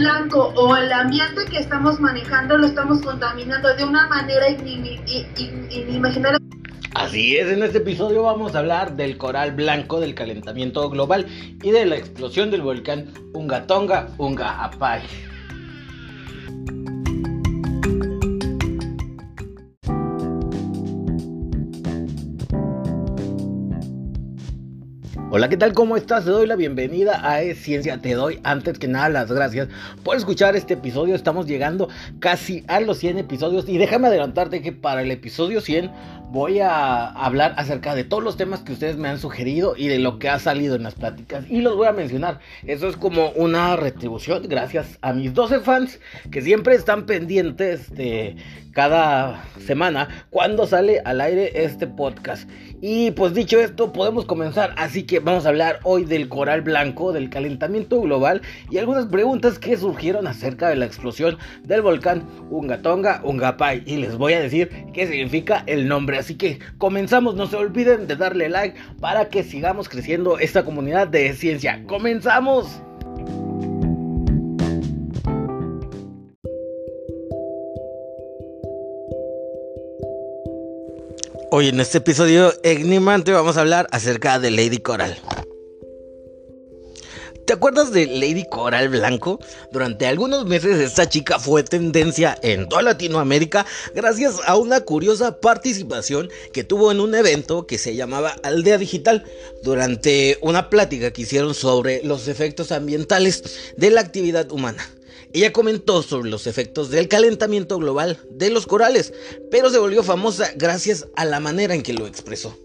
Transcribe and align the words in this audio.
blanco 0.00 0.52
o 0.56 0.74
el 0.76 0.90
ambiente 0.90 1.44
que 1.50 1.58
estamos 1.58 2.00
manejando 2.00 2.56
lo 2.56 2.66
estamos 2.66 3.02
contaminando 3.02 3.74
de 3.76 3.84
una 3.84 4.08
manera 4.08 4.48
inimaginable. 4.48 6.38
Así 6.94 7.36
es, 7.36 7.52
en 7.52 7.62
este 7.62 7.78
episodio 7.78 8.22
vamos 8.22 8.54
a 8.54 8.60
hablar 8.60 8.96
del 8.96 9.18
coral 9.18 9.52
blanco, 9.52 10.00
del 10.00 10.14
calentamiento 10.14 10.88
global 10.88 11.26
y 11.62 11.70
de 11.70 11.84
la 11.84 11.96
explosión 11.96 12.50
del 12.50 12.62
volcán 12.62 13.12
Ungatonga 13.34 14.08
Unga 14.16 14.64
Apay. 14.64 15.02
Hola, 25.32 25.48
¿qué 25.48 25.56
tal? 25.56 25.74
¿Cómo 25.74 25.96
estás? 25.96 26.24
Te 26.24 26.30
doy 26.32 26.48
la 26.48 26.56
bienvenida 26.56 27.20
a 27.22 27.40
Es 27.40 27.58
Ciencia. 27.62 27.98
Te 27.98 28.14
doy 28.14 28.40
antes 28.42 28.80
que 28.80 28.88
nada 28.88 29.08
las 29.10 29.30
gracias 29.30 29.68
por 30.02 30.16
escuchar 30.16 30.56
este 30.56 30.74
episodio. 30.74 31.14
Estamos 31.14 31.46
llegando 31.46 31.88
casi 32.18 32.64
a 32.66 32.80
los 32.80 32.98
100 32.98 33.18
episodios 33.18 33.68
y 33.68 33.78
déjame 33.78 34.08
adelantarte 34.08 34.60
que 34.60 34.72
para 34.72 35.02
el 35.02 35.10
episodio 35.12 35.60
100 35.60 35.92
voy 36.32 36.58
a 36.58 37.06
hablar 37.06 37.54
acerca 37.58 37.94
de 37.94 38.02
todos 38.02 38.24
los 38.24 38.36
temas 38.36 38.60
que 38.62 38.72
ustedes 38.72 38.96
me 38.96 39.08
han 39.08 39.18
sugerido 39.18 39.74
y 39.76 39.86
de 39.86 40.00
lo 40.00 40.18
que 40.18 40.28
ha 40.28 40.40
salido 40.40 40.74
en 40.74 40.82
las 40.82 40.94
pláticas 40.94 41.44
y 41.48 41.60
los 41.60 41.76
voy 41.76 41.86
a 41.86 41.92
mencionar. 41.92 42.40
Eso 42.66 42.88
es 42.88 42.96
como 42.96 43.30
una 43.30 43.76
retribución 43.76 44.48
gracias 44.48 44.98
a 45.00 45.12
mis 45.12 45.32
12 45.32 45.60
fans 45.60 46.00
que 46.32 46.42
siempre 46.42 46.74
están 46.74 47.06
pendientes 47.06 47.94
de 47.94 48.34
cada 48.72 49.44
semana 49.64 50.26
cuando 50.30 50.66
sale 50.66 51.00
al 51.04 51.20
aire 51.20 51.64
este 51.64 51.86
podcast. 51.86 52.48
Y 52.80 53.10
pues 53.10 53.34
dicho 53.34 53.60
esto, 53.60 53.92
podemos 53.92 54.24
comenzar. 54.24 54.74
Así 54.76 55.02
que 55.02 55.19
vamos 55.22 55.46
a 55.46 55.50
hablar 55.50 55.80
hoy 55.84 56.04
del 56.04 56.28
coral 56.28 56.62
blanco, 56.62 57.12
del 57.12 57.30
calentamiento 57.30 58.00
global 58.00 58.42
y 58.70 58.78
algunas 58.78 59.06
preguntas 59.06 59.58
que 59.58 59.76
surgieron 59.76 60.26
acerca 60.26 60.68
de 60.68 60.76
la 60.76 60.86
explosión 60.86 61.38
del 61.62 61.82
volcán 61.82 62.26
Ungatonga 62.50 63.20
Ungapay. 63.24 63.82
Y 63.86 63.96
les 63.96 64.16
voy 64.16 64.34
a 64.34 64.40
decir 64.40 64.70
qué 64.92 65.06
significa 65.06 65.62
el 65.66 65.88
nombre. 65.88 66.18
Así 66.18 66.34
que 66.34 66.58
comenzamos. 66.78 67.34
No 67.34 67.46
se 67.46 67.56
olviden 67.56 68.06
de 68.06 68.16
darle 68.16 68.48
like 68.48 68.78
para 69.00 69.28
que 69.28 69.42
sigamos 69.42 69.88
creciendo 69.88 70.38
esta 70.38 70.64
comunidad 70.64 71.08
de 71.08 71.32
ciencia. 71.34 71.82
¡Comenzamos! 71.86 72.82
Hoy 81.52 81.66
en 81.66 81.80
este 81.80 81.98
episodio 81.98 82.54
Egnimante 82.62 83.32
vamos 83.32 83.56
a 83.56 83.62
hablar 83.62 83.88
acerca 83.90 84.38
de 84.38 84.52
Lady 84.52 84.78
Coral. 84.78 85.18
¿Te 87.44 87.54
acuerdas 87.54 87.90
de 87.90 88.06
Lady 88.06 88.44
Coral 88.48 88.88
Blanco? 88.88 89.40
Durante 89.72 90.06
algunos 90.06 90.46
meses 90.46 90.78
esta 90.78 91.08
chica 91.08 91.40
fue 91.40 91.64
tendencia 91.64 92.38
en 92.42 92.68
toda 92.68 92.82
Latinoamérica 92.82 93.66
gracias 93.96 94.36
a 94.46 94.54
una 94.56 94.82
curiosa 94.82 95.40
participación 95.40 96.30
que 96.52 96.62
tuvo 96.62 96.92
en 96.92 97.00
un 97.00 97.16
evento 97.16 97.66
que 97.66 97.78
se 97.78 97.96
llamaba 97.96 98.36
Aldea 98.44 98.78
Digital 98.78 99.24
durante 99.64 100.38
una 100.42 100.70
plática 100.70 101.10
que 101.10 101.22
hicieron 101.22 101.54
sobre 101.54 102.00
los 102.04 102.28
efectos 102.28 102.70
ambientales 102.70 103.42
de 103.76 103.90
la 103.90 104.02
actividad 104.02 104.52
humana. 104.52 104.88
Ella 105.32 105.52
comentó 105.52 106.02
sobre 106.02 106.30
los 106.30 106.46
efectos 106.46 106.90
del 106.90 107.08
calentamiento 107.08 107.78
global 107.78 108.18
de 108.30 108.50
los 108.50 108.66
corales, 108.66 109.12
pero 109.50 109.70
se 109.70 109.78
volvió 109.78 110.02
famosa 110.02 110.52
gracias 110.56 111.06
a 111.14 111.24
la 111.24 111.38
manera 111.38 111.74
en 111.74 111.82
que 111.82 111.92
lo 111.92 112.06
expresó. 112.06 112.56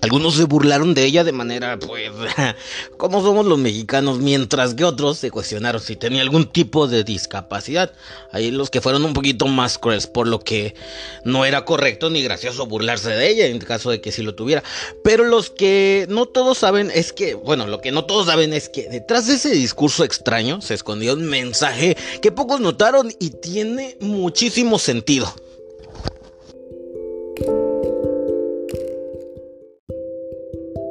Algunos 0.00 0.34
se 0.34 0.44
burlaron 0.44 0.94
de 0.94 1.04
ella 1.04 1.24
de 1.24 1.32
manera, 1.32 1.78
pues, 1.78 2.10
como 2.96 3.22
somos 3.22 3.46
los 3.46 3.58
mexicanos, 3.58 4.18
mientras 4.18 4.74
que 4.74 4.84
otros 4.84 5.18
se 5.18 5.30
cuestionaron 5.30 5.80
si 5.80 5.96
tenía 5.96 6.22
algún 6.22 6.46
tipo 6.46 6.86
de 6.86 7.04
discapacidad. 7.04 7.92
Hay 8.30 8.50
los 8.50 8.70
que 8.70 8.80
fueron 8.80 9.04
un 9.04 9.12
poquito 9.12 9.46
más 9.46 9.78
crueles, 9.78 10.06
por 10.06 10.28
lo 10.28 10.40
que 10.40 10.74
no 11.24 11.44
era 11.44 11.64
correcto 11.64 12.10
ni 12.10 12.22
gracioso 12.22 12.66
burlarse 12.66 13.10
de 13.10 13.28
ella 13.28 13.46
en 13.46 13.58
caso 13.58 13.90
de 13.90 14.00
que 14.00 14.12
sí 14.12 14.22
lo 14.22 14.34
tuviera. 14.34 14.62
Pero 15.02 15.24
los 15.24 15.50
que 15.50 16.06
no 16.08 16.26
todos 16.26 16.58
saben 16.58 16.90
es 16.94 17.12
que, 17.12 17.34
bueno, 17.34 17.66
lo 17.66 17.80
que 17.80 17.92
no 17.92 18.04
todos 18.04 18.26
saben 18.26 18.52
es 18.52 18.68
que 18.68 18.88
detrás 18.88 19.26
de 19.26 19.34
ese 19.34 19.50
discurso 19.50 20.04
extraño 20.04 20.60
se 20.60 20.74
escondía 20.74 21.12
un 21.12 21.24
mensaje 21.24 21.96
que 22.22 22.32
pocos 22.32 22.60
notaron 22.60 23.12
y 23.18 23.30
tiene 23.30 23.96
muchísimo 24.00 24.78
sentido. 24.78 25.34
you 30.54 30.87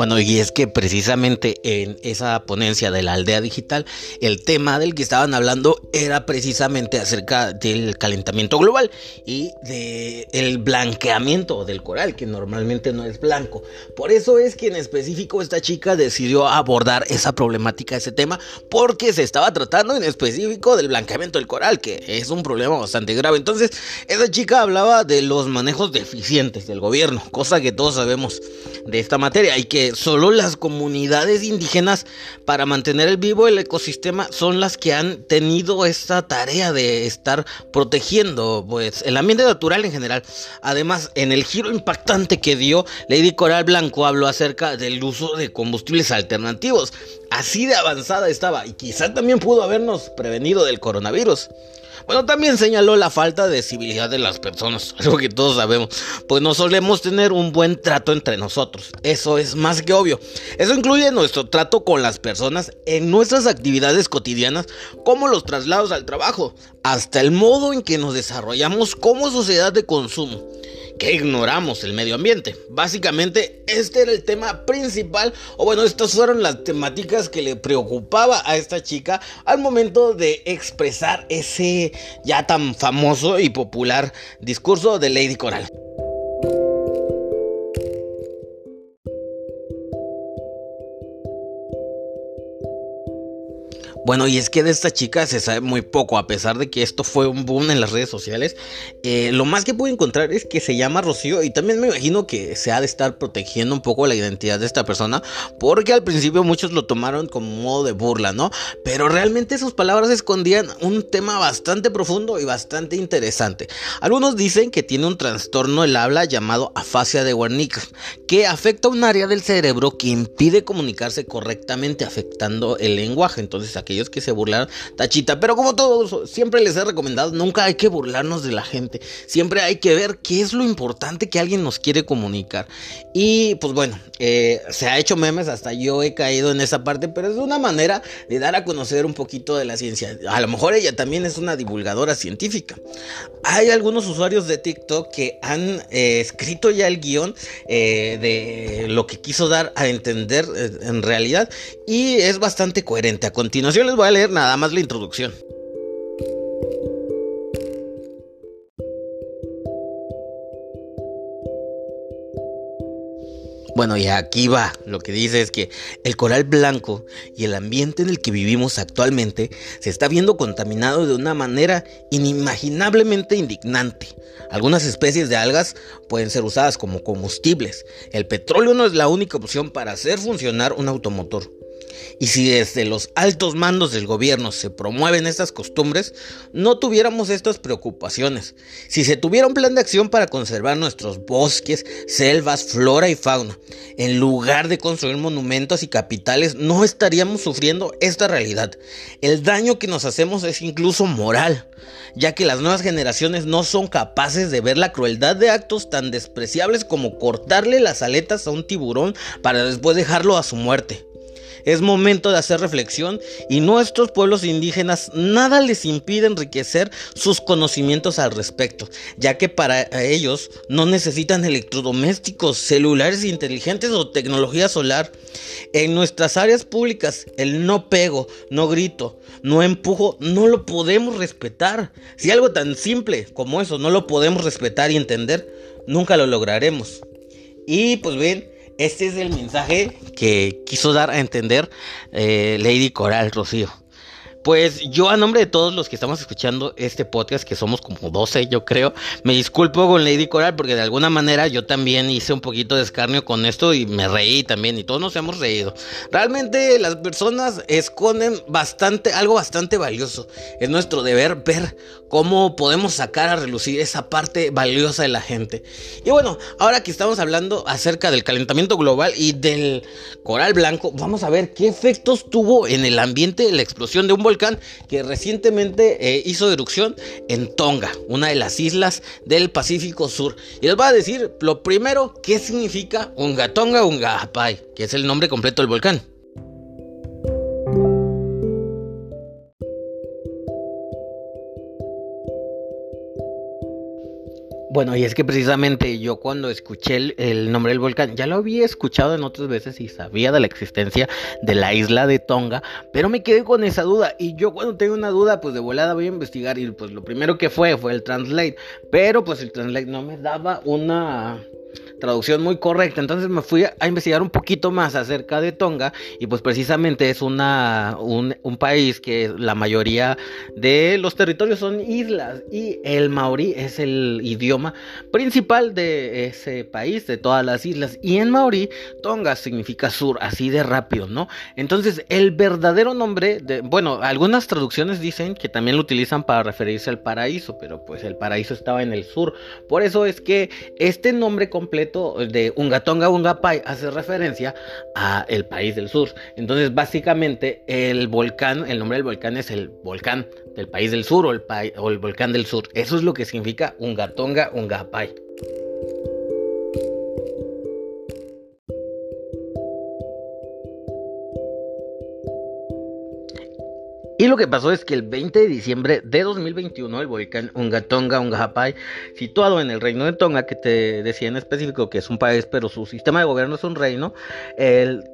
Bueno, 0.00 0.18
y 0.18 0.38
es 0.38 0.50
que 0.50 0.66
precisamente 0.66 1.56
en 1.62 1.98
esa 2.02 2.46
ponencia 2.46 2.90
de 2.90 3.02
la 3.02 3.12
aldea 3.12 3.42
digital, 3.42 3.84
el 4.22 4.42
tema 4.42 4.78
del 4.78 4.94
que 4.94 5.02
estaban 5.02 5.34
hablando 5.34 5.90
era 5.92 6.24
precisamente 6.24 6.98
acerca 6.98 7.52
del 7.52 7.98
calentamiento 7.98 8.56
global 8.56 8.90
y 9.26 9.50
del 9.62 10.56
blanqueamiento 10.56 11.66
del 11.66 11.82
coral, 11.82 12.16
que 12.16 12.24
normalmente 12.24 12.94
no 12.94 13.04
es 13.04 13.20
blanco. 13.20 13.62
Por 13.94 14.10
eso 14.10 14.38
es 14.38 14.56
que 14.56 14.68
en 14.68 14.76
específico 14.76 15.42
esta 15.42 15.60
chica 15.60 15.96
decidió 15.96 16.48
abordar 16.48 17.04
esa 17.10 17.32
problemática, 17.34 17.94
ese 17.94 18.10
tema, 18.10 18.40
porque 18.70 19.12
se 19.12 19.22
estaba 19.22 19.52
tratando 19.52 19.94
en 19.94 20.02
específico 20.02 20.78
del 20.78 20.88
blanqueamiento 20.88 21.38
del 21.38 21.46
coral, 21.46 21.78
que 21.78 22.02
es 22.08 22.30
un 22.30 22.42
problema 22.42 22.78
bastante 22.78 23.12
grave. 23.12 23.36
Entonces, 23.36 23.70
esa 24.08 24.30
chica 24.30 24.62
hablaba 24.62 25.04
de 25.04 25.20
los 25.20 25.46
manejos 25.46 25.92
deficientes 25.92 26.66
del 26.66 26.80
gobierno, 26.80 27.22
cosa 27.32 27.60
que 27.60 27.70
todos 27.70 27.96
sabemos 27.96 28.40
de 28.86 28.98
esta 28.98 29.18
materia 29.18 29.58
y 29.58 29.64
que 29.64 29.89
solo 29.94 30.30
las 30.30 30.56
comunidades 30.56 31.42
indígenas 31.42 32.06
para 32.44 32.66
mantener 32.66 33.08
el 33.08 33.16
vivo 33.16 33.48
el 33.48 33.58
ecosistema 33.58 34.28
son 34.30 34.60
las 34.60 34.76
que 34.76 34.94
han 34.94 35.24
tenido 35.24 35.86
esta 35.86 36.26
tarea 36.26 36.72
de 36.72 37.06
estar 37.06 37.46
protegiendo 37.72 38.66
pues 38.68 39.02
el 39.02 39.16
ambiente 39.16 39.44
natural 39.44 39.84
en 39.84 39.92
general. 39.92 40.22
Además, 40.62 41.10
en 41.14 41.32
el 41.32 41.44
giro 41.44 41.70
impactante 41.70 42.40
que 42.40 42.56
dio, 42.56 42.86
Lady 43.08 43.34
Coral 43.34 43.64
Blanco 43.64 44.06
habló 44.06 44.26
acerca 44.26 44.76
del 44.76 45.02
uso 45.02 45.36
de 45.36 45.52
combustibles 45.52 46.10
alternativos. 46.10 46.92
Así 47.30 47.66
de 47.66 47.74
avanzada 47.74 48.28
estaba 48.28 48.66
y 48.66 48.72
quizá 48.72 49.14
también 49.14 49.38
pudo 49.38 49.62
habernos 49.62 50.10
prevenido 50.10 50.64
del 50.64 50.80
coronavirus. 50.80 51.48
Bueno, 52.06 52.24
también 52.26 52.58
señaló 52.58 52.96
la 52.96 53.10
falta 53.10 53.48
de 53.48 53.62
civilidad 53.62 54.10
de 54.10 54.18
las 54.18 54.38
personas, 54.38 54.94
algo 54.98 55.16
que 55.16 55.28
todos 55.28 55.56
sabemos, 55.56 55.88
pues 56.28 56.42
no 56.42 56.54
solemos 56.54 57.02
tener 57.02 57.32
un 57.32 57.52
buen 57.52 57.80
trato 57.80 58.12
entre 58.12 58.36
nosotros, 58.36 58.90
eso 59.02 59.38
es 59.38 59.54
más 59.54 59.82
que 59.82 59.92
obvio. 59.92 60.20
Eso 60.58 60.74
incluye 60.74 61.10
nuestro 61.10 61.48
trato 61.48 61.84
con 61.84 62.02
las 62.02 62.18
personas 62.18 62.72
en 62.86 63.10
nuestras 63.10 63.46
actividades 63.46 64.08
cotidianas, 64.08 64.66
como 65.04 65.28
los 65.28 65.44
traslados 65.44 65.92
al 65.92 66.04
trabajo, 66.04 66.54
hasta 66.82 67.20
el 67.20 67.30
modo 67.30 67.72
en 67.72 67.82
que 67.82 67.98
nos 67.98 68.14
desarrollamos 68.14 68.96
como 68.96 69.30
sociedad 69.30 69.72
de 69.72 69.84
consumo 69.86 70.49
que 71.00 71.14
ignoramos 71.14 71.82
el 71.82 71.94
medio 71.94 72.14
ambiente. 72.14 72.54
Básicamente, 72.68 73.64
este 73.66 74.02
era 74.02 74.12
el 74.12 74.22
tema 74.22 74.66
principal, 74.66 75.32
o 75.56 75.64
bueno, 75.64 75.82
estas 75.82 76.12
fueron 76.12 76.42
las 76.42 76.62
temáticas 76.62 77.30
que 77.30 77.40
le 77.40 77.56
preocupaba 77.56 78.42
a 78.44 78.56
esta 78.56 78.82
chica 78.82 79.18
al 79.46 79.58
momento 79.58 80.12
de 80.12 80.42
expresar 80.44 81.26
ese 81.30 81.92
ya 82.22 82.46
tan 82.46 82.74
famoso 82.74 83.40
y 83.40 83.48
popular 83.48 84.12
discurso 84.40 84.98
de 84.98 85.08
Lady 85.08 85.36
Coral. 85.36 85.66
Bueno, 94.10 94.26
y 94.26 94.38
es 94.38 94.50
que 94.50 94.64
de 94.64 94.72
esta 94.72 94.90
chica 94.90 95.24
se 95.28 95.38
sabe 95.38 95.60
muy 95.60 95.82
poco, 95.82 96.18
a 96.18 96.26
pesar 96.26 96.58
de 96.58 96.68
que 96.68 96.82
esto 96.82 97.04
fue 97.04 97.28
un 97.28 97.46
boom 97.46 97.70
en 97.70 97.80
las 97.80 97.92
redes 97.92 98.10
sociales. 98.10 98.56
Eh, 99.04 99.30
lo 99.32 99.44
más 99.44 99.64
que 99.64 99.72
pude 99.72 99.92
encontrar 99.92 100.32
es 100.32 100.44
que 100.44 100.58
se 100.58 100.74
llama 100.74 101.00
Rocío 101.00 101.44
y 101.44 101.50
también 101.50 101.80
me 101.80 101.86
imagino 101.86 102.26
que 102.26 102.56
se 102.56 102.72
ha 102.72 102.80
de 102.80 102.86
estar 102.86 103.18
protegiendo 103.18 103.72
un 103.72 103.82
poco 103.82 104.08
la 104.08 104.16
identidad 104.16 104.58
de 104.58 104.66
esta 104.66 104.84
persona, 104.84 105.22
porque 105.60 105.92
al 105.92 106.02
principio 106.02 106.42
muchos 106.42 106.72
lo 106.72 106.86
tomaron 106.86 107.28
como 107.28 107.54
modo 107.54 107.84
de 107.84 107.92
burla, 107.92 108.32
¿no? 108.32 108.50
Pero 108.84 109.08
realmente 109.08 109.58
sus 109.58 109.74
palabras 109.74 110.10
escondían 110.10 110.66
un 110.80 111.08
tema 111.08 111.38
bastante 111.38 111.92
profundo 111.92 112.40
y 112.40 112.44
bastante 112.44 112.96
interesante. 112.96 113.68
Algunos 114.00 114.34
dicen 114.34 114.72
que 114.72 114.82
tiene 114.82 115.06
un 115.06 115.18
trastorno 115.18 115.82
del 115.82 115.94
habla 115.94 116.24
llamado 116.24 116.72
afasia 116.74 117.22
de 117.22 117.32
Wernicke, 117.32 117.78
que 118.26 118.48
afecta 118.48 118.88
un 118.88 119.04
área 119.04 119.28
del 119.28 119.42
cerebro 119.42 119.96
que 119.96 120.08
impide 120.08 120.64
comunicarse 120.64 121.26
correctamente, 121.26 122.04
afectando 122.04 122.76
el 122.76 122.96
lenguaje. 122.96 123.40
Entonces, 123.40 123.76
aquellos 123.76 123.99
que 124.08 124.20
se 124.20 124.32
burlaron, 124.32 124.68
tachita. 124.96 125.40
Pero 125.40 125.56
como 125.56 125.74
todos, 125.74 126.30
siempre 126.30 126.62
les 126.62 126.76
he 126.76 126.84
recomendado, 126.84 127.32
nunca 127.32 127.64
hay 127.64 127.74
que 127.74 127.88
burlarnos 127.88 128.42
de 128.42 128.52
la 128.52 128.62
gente. 128.62 129.00
Siempre 129.26 129.60
hay 129.60 129.76
que 129.76 129.94
ver 129.94 130.18
qué 130.18 130.40
es 130.40 130.52
lo 130.52 130.64
importante 130.64 131.28
que 131.28 131.40
alguien 131.40 131.62
nos 131.62 131.78
quiere 131.78 132.04
comunicar. 132.04 132.66
Y 133.12 133.56
pues 133.56 133.74
bueno, 133.74 133.98
eh, 134.18 134.62
se 134.70 134.88
ha 134.88 134.98
hecho 134.98 135.16
memes, 135.16 135.48
hasta 135.48 135.72
yo 135.72 136.02
he 136.02 136.14
caído 136.14 136.50
en 136.50 136.60
esa 136.60 136.84
parte, 136.84 137.08
pero 137.08 137.28
es 137.28 137.36
una 137.36 137.58
manera 137.58 138.02
de 138.28 138.38
dar 138.38 138.54
a 138.54 138.64
conocer 138.64 139.04
un 139.04 139.14
poquito 139.14 139.56
de 139.56 139.64
la 139.64 139.76
ciencia. 139.76 140.16
A 140.28 140.40
lo 140.40 140.48
mejor 140.48 140.74
ella 140.74 140.94
también 140.94 141.26
es 141.26 141.36
una 141.36 141.56
divulgadora 141.56 142.14
científica. 142.14 142.76
Hay 143.42 143.70
algunos 143.70 144.06
usuarios 144.06 144.46
de 144.46 144.58
TikTok 144.58 145.10
que 145.10 145.38
han 145.42 145.82
eh, 145.90 146.20
escrito 146.20 146.70
ya 146.70 146.86
el 146.86 147.00
guion 147.00 147.34
eh, 147.68 148.18
de 148.20 148.88
lo 148.88 149.06
que 149.06 149.20
quiso 149.20 149.48
dar 149.48 149.72
a 149.76 149.88
entender 149.88 150.46
en 150.82 151.02
realidad 151.02 151.48
y 151.86 152.16
es 152.16 152.38
bastante 152.38 152.84
coherente. 152.84 153.26
A 153.26 153.32
continuación 153.32 153.88
voy 153.96 154.08
a 154.08 154.10
leer 154.10 154.30
nada 154.30 154.56
más 154.56 154.72
la 154.72 154.80
introducción. 154.80 155.32
Bueno, 163.80 163.96
y 163.96 164.08
aquí 164.08 164.46
va. 164.46 164.74
Lo 164.84 164.98
que 164.98 165.10
dice 165.10 165.40
es 165.40 165.50
que 165.50 165.70
el 166.04 166.14
coral 166.14 166.44
blanco 166.44 167.06
y 167.34 167.44
el 167.44 167.54
ambiente 167.54 168.02
en 168.02 168.10
el 168.10 168.20
que 168.20 168.30
vivimos 168.30 168.78
actualmente 168.78 169.50
se 169.80 169.88
está 169.88 170.06
viendo 170.06 170.36
contaminado 170.36 171.06
de 171.06 171.14
una 171.14 171.32
manera 171.32 171.84
inimaginablemente 172.10 173.36
indignante. 173.36 174.08
Algunas 174.50 174.84
especies 174.84 175.30
de 175.30 175.36
algas 175.36 175.76
pueden 176.10 176.28
ser 176.28 176.44
usadas 176.44 176.76
como 176.76 177.02
combustibles. 177.02 177.86
El 178.12 178.26
petróleo 178.26 178.74
no 178.74 178.84
es 178.84 178.92
la 178.92 179.08
única 179.08 179.38
opción 179.38 179.70
para 179.70 179.92
hacer 179.92 180.18
funcionar 180.18 180.74
un 180.74 180.88
automotor. 180.88 181.59
Y 182.18 182.28
si 182.28 182.48
desde 182.50 182.84
los 182.84 183.10
altos 183.14 183.54
mandos 183.54 183.92
del 183.92 184.06
gobierno 184.06 184.52
se 184.52 184.70
promueven 184.70 185.26
estas 185.26 185.52
costumbres, 185.52 186.14
no 186.52 186.78
tuviéramos 186.78 187.30
estas 187.30 187.58
preocupaciones. 187.58 188.54
Si 188.88 189.04
se 189.04 189.16
tuviera 189.16 189.46
un 189.46 189.54
plan 189.54 189.74
de 189.74 189.80
acción 189.80 190.08
para 190.08 190.26
conservar 190.26 190.76
nuestros 190.76 191.24
bosques, 191.24 191.84
selvas, 192.06 192.64
flora 192.64 193.08
y 193.08 193.14
fauna, 193.14 193.58
en 193.96 194.18
lugar 194.18 194.68
de 194.68 194.78
construir 194.78 195.16
monumentos 195.16 195.82
y 195.82 195.88
capitales, 195.88 196.54
no 196.54 196.84
estaríamos 196.84 197.40
sufriendo 197.42 197.94
esta 198.00 198.28
realidad. 198.28 198.72
El 199.20 199.42
daño 199.42 199.78
que 199.78 199.86
nos 199.86 200.04
hacemos 200.04 200.44
es 200.44 200.62
incluso 200.62 201.06
moral, 201.06 201.68
ya 202.14 202.32
que 202.32 202.44
las 202.44 202.60
nuevas 202.60 202.82
generaciones 202.82 203.46
no 203.46 203.62
son 203.64 203.88
capaces 203.88 204.50
de 204.50 204.60
ver 204.60 204.78
la 204.78 204.92
crueldad 204.92 205.36
de 205.36 205.50
actos 205.50 205.90
tan 205.90 206.10
despreciables 206.10 206.84
como 206.84 207.18
cortarle 207.18 207.80
las 207.80 208.02
aletas 208.02 208.46
a 208.46 208.50
un 208.50 208.66
tiburón 208.66 209.14
para 209.42 209.64
después 209.64 209.96
dejarlo 209.96 210.36
a 210.36 210.42
su 210.42 210.56
muerte. 210.56 211.09
Es 211.64 211.80
momento 211.80 212.30
de 212.30 212.38
hacer 212.38 212.60
reflexión 212.60 213.20
y 213.48 213.60
nuestros 213.60 214.10
pueblos 214.10 214.44
indígenas 214.44 215.10
nada 215.14 215.60
les 215.60 215.84
impide 215.84 216.26
enriquecer 216.26 216.90
sus 217.14 217.40
conocimientos 217.40 218.18
al 218.18 218.32
respecto, 218.32 218.88
ya 219.16 219.38
que 219.38 219.48
para 219.48 219.88
ellos 220.02 220.50
no 220.68 220.86
necesitan 220.86 221.44
electrodomésticos, 221.44 222.58
celulares 222.58 223.24
inteligentes 223.24 223.90
o 223.90 224.10
tecnología 224.10 224.68
solar. 224.68 225.12
En 225.72 225.94
nuestras 225.94 226.36
áreas 226.36 226.64
públicas, 226.64 227.26
el 227.36 227.66
no 227.66 227.88
pego, 227.88 228.26
no 228.50 228.68
grito, 228.68 229.18
no 229.42 229.62
empujo, 229.62 230.16
no 230.20 230.46
lo 230.46 230.66
podemos 230.66 231.16
respetar. 231.16 231.92
Si 232.16 232.30
algo 232.30 232.52
tan 232.52 232.74
simple 232.76 233.26
como 233.32 233.60
eso 233.60 233.78
no 233.78 233.90
lo 233.90 234.06
podemos 234.06 234.44
respetar 234.44 234.90
y 234.90 234.96
entender, 234.96 235.48
nunca 235.86 236.16
lo 236.16 236.26
lograremos. 236.26 237.00
Y 237.66 237.98
pues 237.98 238.16
bien, 238.16 238.50
este 238.80 239.08
es 239.08 239.16
el 239.16 239.28
mensaje 239.28 239.98
que 240.16 240.62
quiso 240.64 240.94
dar 240.94 241.10
a 241.10 241.18
entender 241.18 241.68
eh, 242.12 242.56
Lady 242.60 242.90
Coral 242.90 243.30
Rocío. 243.30 243.68
Pues 244.42 244.80
yo 244.88 245.10
a 245.10 245.18
nombre 245.18 245.40
de 245.40 245.46
todos 245.46 245.74
los 245.74 245.90
que 245.90 245.96
estamos 245.96 246.18
escuchando 246.18 246.72
este 246.78 247.04
podcast, 247.04 247.44
que 247.44 247.54
somos 247.54 247.82
como 247.82 248.08
12 248.08 248.46
yo 248.46 248.64
creo, 248.64 248.94
me 249.22 249.34
disculpo 249.34 249.86
con 249.86 250.02
Lady 250.02 250.28
Coral 250.28 250.56
porque 250.56 250.74
de 250.74 250.80
alguna 250.80 251.10
manera 251.10 251.46
yo 251.46 251.66
también 251.66 252.08
hice 252.08 252.32
un 252.32 252.40
poquito 252.40 252.74
de 252.74 252.82
escarnio 252.82 253.22
con 253.22 253.44
esto 253.44 253.74
y 253.74 253.84
me 253.84 254.08
reí 254.08 254.42
también 254.42 254.78
y 254.78 254.84
todos 254.84 254.98
nos 254.98 255.14
hemos 255.14 255.38
reído. 255.40 255.74
Realmente 256.10 256.78
las 256.78 256.96
personas 256.96 257.62
esconden 257.68 258.42
bastante, 258.48 259.12
algo 259.12 259.34
bastante 259.34 259.76
valioso. 259.76 260.26
Es 260.58 260.70
nuestro 260.70 261.02
deber 261.02 261.42
ver 261.44 261.76
cómo 262.10 262.56
podemos 262.56 262.94
sacar 262.94 263.30
a 263.30 263.36
relucir 263.36 263.80
esa 263.80 264.10
parte 264.10 264.50
valiosa 264.50 265.02
de 265.02 265.08
la 265.08 265.22
gente. 265.22 265.62
Y 266.04 266.10
bueno, 266.10 266.36
ahora 266.58 266.82
que 266.82 266.90
estamos 266.90 267.18
hablando 267.20 267.64
acerca 267.66 268.10
del 268.10 268.24
calentamiento 268.24 268.76
global 268.76 269.12
y 269.16 269.32
del 269.32 269.84
coral 270.24 270.52
blanco, 270.52 270.92
vamos 270.92 271.22
a 271.22 271.30
ver 271.30 271.54
qué 271.54 271.68
efectos 271.68 272.28
tuvo 272.28 272.66
en 272.66 272.84
el 272.84 272.98
ambiente 272.98 273.50
la 273.52 273.62
explosión 273.62 274.08
de 274.08 274.12
un 274.12 274.22
volcán 274.22 274.58
que 274.88 275.02
recientemente 275.02 276.16
eh, 276.16 276.22
hizo 276.26 276.52
erupción 276.52 276.96
en 277.28 277.54
Tonga, 277.54 277.92
una 278.08 278.26
de 278.28 278.34
las 278.34 278.58
islas 278.58 279.02
del 279.24 279.50
Pacífico 279.50 280.08
Sur. 280.08 280.36
Y 280.60 280.66
les 280.66 280.76
voy 280.76 280.86
a 280.86 280.92
decir 280.92 281.30
lo 281.40 281.62
primero, 281.62 282.12
¿qué 282.22 282.40
significa 282.40 283.12
Unga 283.16 283.54
Tonga 283.54 283.84
Unga 283.84 284.20
Hapai? 284.20 284.60
Que 284.74 284.84
es 284.84 284.94
el 284.94 285.06
nombre 285.06 285.28
completo 285.28 285.62
del 285.62 285.68
volcán. 285.68 286.02
Bueno, 294.72 294.94
y 294.94 295.02
es 295.02 295.16
que 295.16 295.24
precisamente 295.24 295.98
yo 295.98 296.20
cuando 296.20 296.48
escuché 296.48 296.96
el, 297.16 297.50
nombre 297.50 297.72
del 297.72 297.80
volcán, 297.80 298.14
ya 298.14 298.28
lo 298.28 298.36
había 298.36 298.64
escuchado 298.64 299.16
en 299.16 299.24
otras 299.24 299.48
veces 299.48 299.80
y 299.80 299.88
sabía 299.88 300.30
de 300.30 300.38
la 300.38 300.46
existencia 300.46 301.08
de 301.42 301.56
la 301.56 301.74
isla 301.74 302.06
de 302.06 302.20
Tonga, 302.20 302.62
pero 302.92 303.08
me 303.08 303.24
quedé 303.24 303.42
con 303.42 303.64
esa 303.64 303.82
duda. 303.82 304.14
Y 304.16 304.36
yo 304.36 304.52
cuando 304.52 304.76
tengo 304.76 304.94
una 304.94 305.08
duda, 305.08 305.40
pues 305.40 305.54
de 305.54 305.60
volada 305.60 305.94
voy 305.94 306.04
a 306.04 306.08
investigar. 306.08 306.56
Y 306.56 306.70
pues 306.70 306.92
lo 306.92 307.02
primero 307.02 307.36
que 307.36 307.50
fue 307.50 307.76
fue 307.76 307.92
el 307.92 308.04
Translate, 308.04 308.54
pero 308.92 309.24
pues 309.24 309.42
el 309.42 309.50
Translate 309.50 309.86
no 309.86 310.02
me 310.02 310.16
daba 310.16 310.60
una 310.64 311.44
traducción 312.00 312.42
muy 312.42 312.58
correcta. 312.58 313.00
Entonces 313.00 313.28
me 313.28 313.42
fui 313.42 313.64
a 313.64 313.86
investigar 313.86 314.22
un 314.22 314.30
poquito 314.30 314.70
más 314.70 314.94
acerca 314.94 315.40
de 315.40 315.52
Tonga 315.52 315.92
y 316.18 316.26
pues 316.26 316.42
precisamente 316.42 317.10
es 317.10 317.22
una, 317.22 317.96
un, 318.00 318.36
país 318.58 319.00
que 319.00 319.32
la 319.38 319.54
mayoría 319.54 320.18
de 320.56 320.98
los 320.98 321.14
territorios 321.14 321.60
son 321.60 321.80
islas 321.80 322.42
y 322.50 322.78
el 322.84 323.08
maorí 323.08 323.54
es 323.56 323.78
el 323.78 324.20
idioma 324.22 324.74
principal 325.12 325.72
de 325.72 326.26
ese 326.26 326.64
país, 326.64 327.06
de 327.06 327.16
todas 327.16 327.44
las 327.44 327.64
islas. 327.64 327.98
Y 328.02 328.18
en 328.18 328.30
maorí, 328.30 328.68
Tonga 329.02 329.36
significa 329.36 329.88
sur, 329.88 330.18
así 330.20 330.50
de 330.50 330.62
rápido, 330.62 331.06
¿no? 331.06 331.28
Entonces 331.56 332.04
el 332.08 332.32
verdadero 332.32 332.92
nombre, 332.92 333.40
bueno, 333.62 334.00
algunas 334.02 334.46
traducciones 334.46 335.00
dicen 335.00 335.34
que 335.34 335.48
también 335.48 335.76
lo 335.76 335.82
utilizan 335.82 336.24
para 336.24 336.42
referirse 336.42 336.90
al 336.90 336.98
paraíso, 336.98 337.56
pero 337.58 337.84
pues 337.84 338.04
el 338.04 338.16
paraíso 338.16 338.54
estaba 338.54 338.82
en 338.82 338.92
el 338.92 339.04
sur. 339.04 339.34
Por 339.68 339.82
eso 339.82 340.06
es 340.06 340.20
que 340.20 340.50
este 340.78 341.12
nombre 341.12 341.48
completo 341.60 342.16
de 342.26 342.54
Ungatonga 342.56 343.10
Ungapai 343.10 343.62
hace 343.66 343.90
referencia 343.90 344.54
a 344.94 345.26
el 345.28 345.44
país 345.44 345.76
del 345.76 345.90
sur. 345.90 346.08
Entonces, 346.36 346.74
básicamente, 346.74 347.62
el 347.66 348.08
volcán, 348.08 348.68
el 348.70 348.78
nombre 348.78 348.96
del 348.96 349.04
volcán 349.04 349.36
es 349.36 349.50
el 349.50 349.68
volcán 349.68 350.26
del 350.56 350.68
país 350.68 350.90
del 350.90 351.04
sur 351.04 351.26
o 351.26 351.32
el, 351.32 351.42
o 351.76 351.90
el 351.90 351.98
volcán 351.98 352.32
del 352.32 352.46
sur. 352.46 352.64
Eso 352.72 352.96
es 352.96 353.02
lo 353.02 353.12
que 353.12 353.26
significa 353.26 353.74
Ungatonga 353.78 354.50
Ungapai. 354.54 355.14
Lo 364.30 364.36
que 364.36 364.48
pasó 364.48 364.72
es 364.72 364.84
que 364.84 364.94
el 364.94 365.02
20 365.02 365.38
de 365.40 365.48
diciembre 365.48 366.00
de 366.04 366.22
2021 366.22 367.00
el 367.00 367.06
volcán 367.08 367.50
Ungatonga 367.54 368.20
Ungahapai, 368.20 368.76
situado 369.16 369.60
en 369.60 369.70
el 369.70 369.80
reino 369.80 370.04
de 370.04 370.12
Tonga, 370.12 370.46
que 370.46 370.54
te 370.54 371.02
decía 371.02 371.28
en 371.28 371.36
específico 371.36 371.90
que 371.90 371.98
es 371.98 372.08
un 372.08 372.16
país, 372.16 372.46
pero 372.46 372.68
su 372.68 372.86
sistema 372.86 373.18
de 373.18 373.26
gobierno 373.26 373.56
es 373.56 373.64
un 373.64 373.74
reino, 373.74 374.14
el 374.56 375.04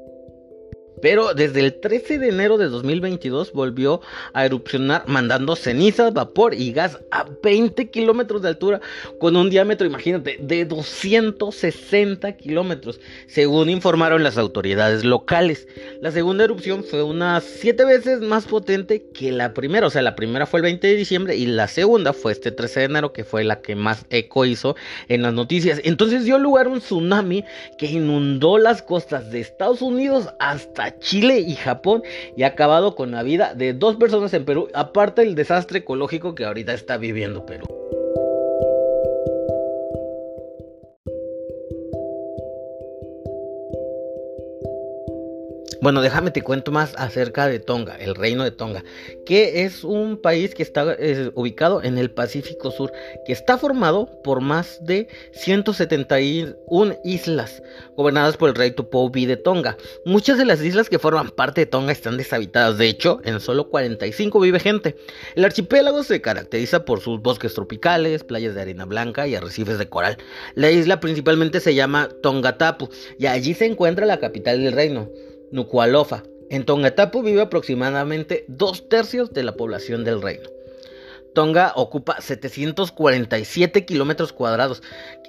pero 1.00 1.34
desde 1.34 1.60
el 1.60 1.80
13 1.80 2.18
de 2.18 2.28
enero 2.28 2.58
de 2.58 2.68
2022 2.68 3.52
volvió 3.52 4.00
a 4.32 4.44
erupcionar 4.46 5.04
mandando 5.06 5.56
cenizas, 5.56 6.12
vapor 6.12 6.54
y 6.54 6.72
gas 6.72 6.98
a 7.10 7.26
20 7.42 7.90
kilómetros 7.90 8.42
de 8.42 8.48
altura 8.48 8.80
con 9.18 9.36
un 9.36 9.50
diámetro, 9.50 9.86
imagínate, 9.86 10.38
de 10.40 10.64
260 10.64 12.36
kilómetros, 12.36 13.00
según 13.26 13.70
informaron 13.70 14.22
las 14.22 14.38
autoridades 14.38 15.04
locales. 15.04 15.68
La 16.00 16.10
segunda 16.10 16.44
erupción 16.44 16.84
fue 16.84 17.02
unas 17.02 17.44
7 17.44 17.84
veces 17.84 18.20
más 18.20 18.46
potente 18.46 19.06
que 19.12 19.32
la 19.32 19.54
primera, 19.54 19.86
o 19.86 19.90
sea, 19.90 20.02
la 20.02 20.16
primera 20.16 20.46
fue 20.46 20.60
el 20.60 20.64
20 20.64 20.86
de 20.86 20.96
diciembre 20.96 21.36
y 21.36 21.46
la 21.46 21.68
segunda 21.68 22.12
fue 22.12 22.32
este 22.32 22.50
13 22.50 22.80
de 22.80 22.86
enero, 22.86 23.12
que 23.12 23.24
fue 23.24 23.44
la 23.44 23.60
que 23.60 23.76
más 23.76 24.06
eco 24.10 24.44
hizo 24.44 24.76
en 25.08 25.22
las 25.22 25.32
noticias. 25.32 25.80
Entonces 25.84 26.24
dio 26.24 26.38
lugar 26.38 26.68
un 26.68 26.80
tsunami 26.80 27.44
que 27.78 27.86
inundó 27.86 28.58
las 28.58 28.82
costas 28.82 29.30
de 29.30 29.40
Estados 29.40 29.82
Unidos 29.82 30.28
hasta 30.38 30.85
Chile 30.98 31.40
y 31.40 31.54
Japón 31.54 32.02
y 32.36 32.42
ha 32.42 32.48
acabado 32.48 32.94
con 32.94 33.10
la 33.10 33.22
vida 33.22 33.54
de 33.54 33.72
dos 33.72 33.96
personas 33.96 34.32
en 34.34 34.44
Perú, 34.44 34.68
aparte 34.74 35.22
del 35.22 35.34
desastre 35.34 35.80
ecológico 35.80 36.34
que 36.34 36.44
ahorita 36.44 36.72
está 36.74 36.96
viviendo 36.96 37.46
Perú. 37.46 37.66
Bueno, 45.80 46.00
déjame 46.00 46.30
te 46.30 46.42
cuento 46.42 46.72
más 46.72 46.94
acerca 46.96 47.46
de 47.48 47.58
Tonga, 47.58 47.96
el 47.96 48.14
reino 48.14 48.44
de 48.44 48.50
Tonga, 48.50 48.84
que 49.26 49.64
es 49.64 49.84
un 49.84 50.16
país 50.16 50.54
que 50.54 50.62
está 50.62 50.96
ubicado 51.34 51.82
en 51.82 51.98
el 51.98 52.10
Pacífico 52.10 52.70
Sur, 52.70 52.92
que 53.26 53.32
está 53.32 53.58
formado 53.58 54.22
por 54.22 54.40
más 54.40 54.78
de 54.84 55.08
171 55.32 56.96
islas 57.04 57.62
gobernadas 57.96 58.36
por 58.36 58.48
el 58.48 58.54
rey 58.54 58.70
Tupovi 58.70 59.26
de 59.26 59.36
Tonga. 59.36 59.76
Muchas 60.04 60.38
de 60.38 60.44
las 60.44 60.62
islas 60.62 60.88
que 60.88 60.98
forman 60.98 61.30
parte 61.30 61.62
de 61.62 61.66
Tonga 61.66 61.92
están 61.92 62.16
deshabitadas, 62.16 62.78
de 62.78 62.88
hecho, 62.88 63.20
en 63.24 63.40
solo 63.40 63.68
45 63.68 64.40
vive 64.40 64.60
gente. 64.60 64.96
El 65.34 65.44
archipiélago 65.44 66.04
se 66.04 66.20
caracteriza 66.20 66.84
por 66.84 67.00
sus 67.00 67.20
bosques 67.20 67.54
tropicales, 67.54 68.24
playas 68.24 68.54
de 68.54 68.62
arena 68.62 68.84
blanca 68.86 69.26
y 69.26 69.34
arrecifes 69.34 69.78
de 69.78 69.88
coral. 69.88 70.16
La 70.54 70.70
isla 70.70 71.00
principalmente 71.00 71.60
se 71.60 71.74
llama 71.74 72.08
Tongatapu 72.22 72.88
y 73.18 73.26
allí 73.26 73.52
se 73.52 73.66
encuentra 73.66 74.06
la 74.06 74.20
capital 74.20 74.62
del 74.62 74.72
reino. 74.72 75.10
Nukualofa. 75.50 76.22
En 76.50 76.64
Tongatapu 76.64 77.22
vive 77.22 77.40
aproximadamente 77.40 78.44
dos 78.48 78.88
tercios 78.88 79.32
de 79.32 79.42
la 79.42 79.56
población 79.56 80.04
del 80.04 80.22
reino. 80.22 80.48
Tonga 81.34 81.72
ocupa 81.76 82.20
747 82.20 83.84
kilómetros 83.84 84.32
cuadrados. 84.32 84.82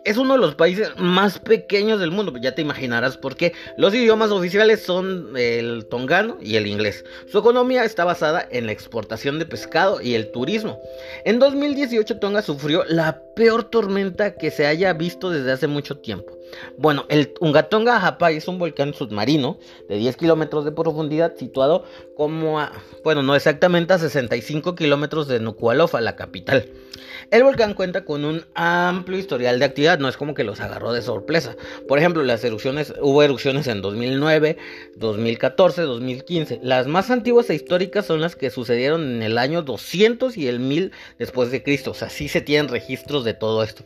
Es 0.08 0.16
uno 0.16 0.36
de 0.36 0.40
los 0.40 0.56
países 0.56 0.92
más 0.96 1.38
pequeños 1.38 2.00
del 2.00 2.12
mundo, 2.12 2.32
ya 2.42 2.56
te 2.56 2.62
imaginarás 2.62 3.18
por 3.18 3.36
qué. 3.36 3.52
Los 3.76 3.94
idiomas 3.94 4.32
oficiales 4.32 4.82
son 4.82 5.34
el 5.36 5.86
tongano 5.88 6.38
y 6.42 6.56
el 6.56 6.66
inglés. 6.66 7.04
Su 7.30 7.40
economía 7.40 7.84
está 7.84 8.06
basada 8.06 8.48
en 8.50 8.68
la 8.68 8.72
exportación 8.72 9.38
de 9.38 9.46
pescado 9.46 10.00
y 10.00 10.14
el 10.14 10.32
turismo. 10.32 10.80
En 11.26 11.40
2018 11.40 12.20
Tonga 12.20 12.42
sufrió 12.42 12.86
la 12.86 13.22
peor 13.36 13.66
tormenta 13.66 14.36
que 14.36 14.50
se 14.50 14.66
haya 14.66 14.94
visto 14.94 15.30
desde 15.30 15.52
hace 15.52 15.68
mucho 15.68 15.98
tiempo. 15.98 16.38
Bueno, 16.78 17.06
el 17.10 17.34
Ungatonga 17.42 18.06
Hapai 18.06 18.38
es 18.38 18.48
un 18.48 18.60
volcán 18.60 18.94
submarino 18.94 19.60
de 19.90 19.98
10 19.98 20.16
kilómetros 20.16 20.64
de 20.64 20.72
profundidad 20.72 21.36
situado 21.36 21.84
como 22.16 22.62
a, 22.62 22.72
bueno, 23.04 23.24
no 23.24 23.36
exactamente 23.36 23.94
a 23.94 24.00
65 24.00 24.74
kilómetros 24.76 25.28
de 25.28 25.42
Nukualofa, 25.42 26.00
la 26.00 26.16
capital. 26.16 26.66
El 27.30 27.44
volcán 27.44 27.74
cuenta 27.74 28.06
con 28.06 28.24
un 28.24 28.46
amplio 28.54 29.18
historial 29.18 29.60
de 29.60 29.66
actividad, 29.66 29.97
no 30.00 30.08
es 30.08 30.18
como 30.18 30.34
que 30.34 30.44
los 30.44 30.60
agarró 30.60 30.94
de 30.94 31.02
sorpresa. 31.02 31.56
Por 31.88 32.00
ejemplo, 32.00 32.24
las 32.24 32.44
erupciones, 32.44 32.94
hubo 33.02 33.24
erupciones 33.24 33.68
en 33.68 33.82
2009, 33.82 34.58
2014, 34.96 35.82
2015. 35.84 36.60
Las 36.64 36.88
más 36.88 37.10
antiguas 37.12 37.50
e 37.50 37.56
históricas 37.56 38.06
son 38.06 38.22
las 38.22 38.36
que 38.36 38.50
sucedieron 38.50 39.16
en 39.16 39.24
el 39.24 39.38
año 39.38 39.62
200 39.62 40.38
y 40.38 40.48
el 40.48 40.60
1000 40.60 40.92
después 41.18 41.52
de 41.52 41.64
Cristo. 41.64 41.92
O 41.92 41.96
sea, 41.96 42.10
sí 42.10 42.28
se 42.28 42.42
tienen 42.42 42.70
registros 42.70 43.24
de 43.24 43.34
todo 43.34 43.64
esto. 43.64 43.84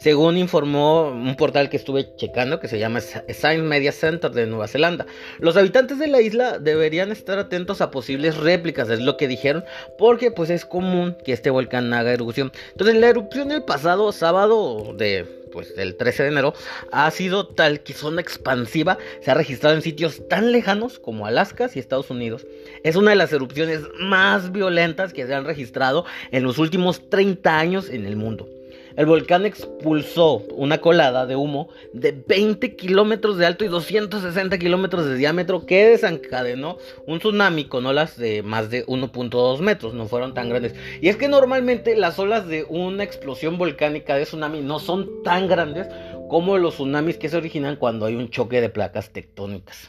Según 0.00 0.38
informó 0.38 1.10
un 1.10 1.36
portal 1.36 1.68
que 1.68 1.76
estuve 1.76 2.16
checando 2.16 2.58
que 2.58 2.68
se 2.68 2.78
llama 2.78 3.02
Science 3.02 3.58
Media 3.58 3.92
Center 3.92 4.30
de 4.30 4.46
Nueva 4.46 4.66
Zelanda, 4.66 5.04
los 5.40 5.58
habitantes 5.58 5.98
de 5.98 6.06
la 6.06 6.22
isla 6.22 6.58
deberían 6.58 7.12
estar 7.12 7.38
atentos 7.38 7.82
a 7.82 7.90
posibles 7.90 8.38
réplicas, 8.38 8.88
es 8.88 9.00
lo 9.00 9.18
que 9.18 9.28
dijeron, 9.28 9.62
porque 9.98 10.30
pues 10.30 10.48
es 10.48 10.64
común 10.64 11.18
que 11.22 11.34
este 11.34 11.50
volcán 11.50 11.92
haga 11.92 12.14
erupción. 12.14 12.50
Entonces 12.70 12.96
la 12.96 13.10
erupción 13.10 13.48
del 13.48 13.62
pasado 13.62 14.10
sábado 14.12 14.94
de 14.96 15.26
pues 15.52 15.74
del 15.74 15.96
13 15.96 16.24
de 16.24 16.28
enero 16.28 16.54
ha 16.92 17.10
sido 17.10 17.46
tal 17.46 17.82
que 17.82 17.92
zona 17.92 18.20
expansiva 18.20 18.98
se 19.20 19.30
ha 19.30 19.34
registrado 19.34 19.74
en 19.74 19.82
sitios 19.82 20.26
tan 20.28 20.52
lejanos 20.52 20.98
como 20.98 21.26
Alaska 21.26 21.70
y 21.74 21.78
Estados 21.78 22.10
Unidos. 22.10 22.46
Es 22.84 22.96
una 22.96 23.10
de 23.10 23.16
las 23.16 23.32
erupciones 23.32 23.82
más 23.98 24.52
violentas 24.52 25.12
que 25.12 25.26
se 25.26 25.34
han 25.34 25.44
registrado 25.44 26.04
en 26.30 26.42
los 26.42 26.58
últimos 26.58 27.08
30 27.08 27.58
años 27.58 27.90
en 27.90 28.06
el 28.06 28.16
mundo. 28.16 28.48
El 29.00 29.06
volcán 29.06 29.46
expulsó 29.46 30.42
una 30.52 30.82
colada 30.82 31.24
de 31.24 31.34
humo 31.34 31.70
de 31.94 32.12
20 32.12 32.76
kilómetros 32.76 33.38
de 33.38 33.46
alto 33.46 33.64
y 33.64 33.68
260 33.68 34.58
kilómetros 34.58 35.06
de 35.06 35.14
diámetro 35.16 35.64
que 35.64 35.86
desencadenó 35.86 36.76
un 37.06 37.18
tsunami 37.18 37.64
con 37.64 37.86
olas 37.86 38.18
de 38.18 38.42
más 38.42 38.68
de 38.68 38.84
1.2 38.84 39.60
metros, 39.60 39.94
no 39.94 40.06
fueron 40.06 40.34
tan 40.34 40.50
grandes. 40.50 40.74
Y 41.00 41.08
es 41.08 41.16
que 41.16 41.28
normalmente 41.28 41.96
las 41.96 42.18
olas 42.18 42.46
de 42.46 42.66
una 42.68 43.02
explosión 43.02 43.56
volcánica 43.56 44.16
de 44.16 44.24
tsunami 44.24 44.60
no 44.60 44.78
son 44.78 45.22
tan 45.22 45.48
grandes 45.48 45.88
como 46.28 46.58
los 46.58 46.74
tsunamis 46.74 47.16
que 47.16 47.30
se 47.30 47.38
originan 47.38 47.76
cuando 47.76 48.04
hay 48.04 48.16
un 48.16 48.28
choque 48.28 48.60
de 48.60 48.68
placas 48.68 49.14
tectónicas. 49.14 49.88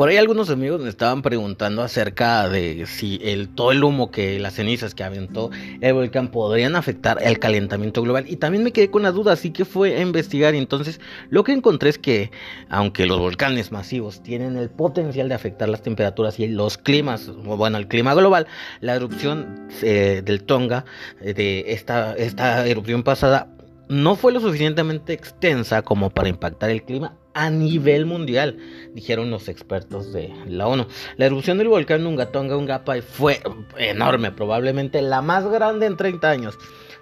Por 0.00 0.08
ahí 0.08 0.16
algunos 0.16 0.48
amigos 0.48 0.80
me 0.80 0.88
estaban 0.88 1.20
preguntando 1.20 1.82
acerca 1.82 2.48
de 2.48 2.86
si 2.86 3.20
el, 3.22 3.50
todo 3.50 3.70
el 3.70 3.84
humo 3.84 4.10
que 4.10 4.40
las 4.40 4.54
cenizas 4.54 4.94
que 4.94 5.04
aventó 5.04 5.50
el 5.82 5.92
volcán 5.92 6.28
podrían 6.28 6.74
afectar 6.74 7.18
el 7.22 7.38
calentamiento 7.38 8.00
global. 8.00 8.24
Y 8.26 8.36
también 8.36 8.64
me 8.64 8.72
quedé 8.72 8.90
con 8.90 9.02
la 9.02 9.12
duda, 9.12 9.34
así 9.34 9.50
que 9.50 9.66
fue 9.66 9.98
a 9.98 10.00
investigar. 10.00 10.54
Y 10.54 10.56
entonces 10.56 11.02
lo 11.28 11.44
que 11.44 11.52
encontré 11.52 11.90
es 11.90 11.98
que, 11.98 12.30
aunque 12.70 13.04
los 13.04 13.18
volcanes 13.18 13.72
masivos 13.72 14.22
tienen 14.22 14.56
el 14.56 14.70
potencial 14.70 15.28
de 15.28 15.34
afectar 15.34 15.68
las 15.68 15.82
temperaturas 15.82 16.40
y 16.40 16.48
los 16.48 16.78
climas, 16.78 17.30
bueno, 17.36 17.76
el 17.76 17.86
clima 17.86 18.14
global, 18.14 18.46
la 18.80 18.94
erupción 18.94 19.68
eh, 19.82 20.22
del 20.24 20.44
Tonga, 20.44 20.86
eh, 21.20 21.34
de 21.34 21.74
esta, 21.74 22.14
esta 22.14 22.66
erupción 22.66 23.02
pasada, 23.02 23.48
no 23.90 24.14
fue 24.14 24.30
lo 24.30 24.38
suficientemente 24.38 25.12
extensa 25.12 25.82
como 25.82 26.10
para 26.10 26.28
impactar 26.28 26.70
el 26.70 26.84
clima 26.84 27.16
a 27.34 27.50
nivel 27.50 28.06
mundial, 28.06 28.56
dijeron 28.94 29.32
los 29.32 29.48
expertos 29.48 30.12
de 30.12 30.32
la 30.46 30.68
ONU. 30.68 30.86
La 31.16 31.26
erupción 31.26 31.58
del 31.58 31.68
volcán 31.68 32.04
Nungatonga 32.04 32.56
Ungapai 32.56 33.02
fue 33.02 33.40
enorme, 33.76 34.30
probablemente 34.30 35.02
la 35.02 35.22
más 35.22 35.44
grande 35.48 35.86
en 35.86 35.96
30 35.96 36.30
años. 36.30 36.58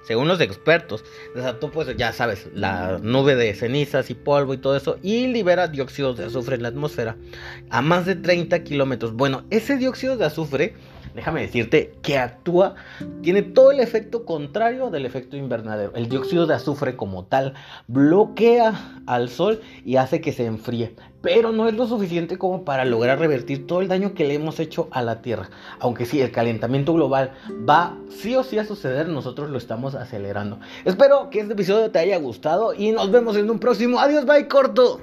Según 0.07 0.29
los 0.29 0.41
expertos, 0.41 1.05
desató 1.35 1.71
pues 1.71 1.95
ya 1.99 2.15
sabes, 2.15 2.49
la 2.55 2.99
nube 3.03 3.37
de 3.37 3.53
cenizas 3.53 4.09
y 4.09 4.15
polvo 4.15 4.55
y 4.55 4.59
todo 4.59 4.75
eso 4.75 4.99
y 5.03 5.27
libera 5.27 5.69
dióxido 5.69 6.15
de 6.15 6.25
azufre 6.25 6.57
en 6.57 6.63
la 6.63 6.69
atmósfera 6.69 7.17
a 7.69 7.83
más 7.83 8.07
de 8.07 8.15
30 8.15 8.65
kilómetros. 8.65 9.13
Bueno, 9.13 9.45
ese 9.51 9.77
dióxido 9.77 10.17
de 10.17 10.25
azufre 10.25 10.75
déjame 11.19 11.41
decirte 11.41 11.95
que 12.01 12.17
actúa, 12.17 12.77
tiene 13.23 13.43
todo 13.43 13.73
el 13.73 13.81
efecto 13.81 14.25
contrario 14.25 14.89
del 14.91 15.05
efecto 15.05 15.37
invernadero. 15.37 15.91
El 15.97 16.09
dióxido 16.09 16.47
de 16.47 16.55
azufre 16.55 16.95
como 16.95 17.25
tal 17.25 17.55
bloquea 17.89 19.01
al 19.05 19.29
sol 19.29 19.61
y 19.85 19.97
hace 19.97 20.21
que 20.21 20.33
se 20.33 20.47
enfríe, 20.47 20.95
pero 21.21 21.51
no 21.51 21.67
es 21.67 21.75
lo 21.75 21.89
suficiente 21.89 22.39
como 22.39 22.65
para 22.65 22.85
lograr 22.85 23.19
revertir 23.19 23.67
todo 23.67 23.81
el 23.81 23.89
daño 23.89 24.15
que 24.15 24.29
le 24.29 24.35
hemos 24.35 24.61
hecho 24.61 24.87
a 24.93 25.03
la 25.03 25.21
Tierra. 25.21 25.51
Aunque 25.81 26.07
sí, 26.07 26.21
el 26.21 26.31
calentamiento 26.31 26.95
global 26.95 27.33
va 27.69 27.97
sí 28.11 28.37
o 28.37 28.45
sí 28.45 28.57
a 28.59 28.65
suceder, 28.65 29.09
nosotros 29.09 29.51
lo 29.51 29.59
estamos 29.59 29.97
acelerando. 29.97 30.61
Espero 30.85 31.31
que 31.31 31.41
este 31.41 31.55
episodio 31.55 31.91
te 31.91 31.99
haya 31.99 32.17
gustado 32.19 32.75
y 32.75 32.93
nos 32.93 33.11
vemos 33.11 33.37
en 33.37 33.51
un 33.51 33.59
próximo. 33.59 33.99
Adiós, 33.99 34.25
bye, 34.25 34.47
corto. 34.47 35.01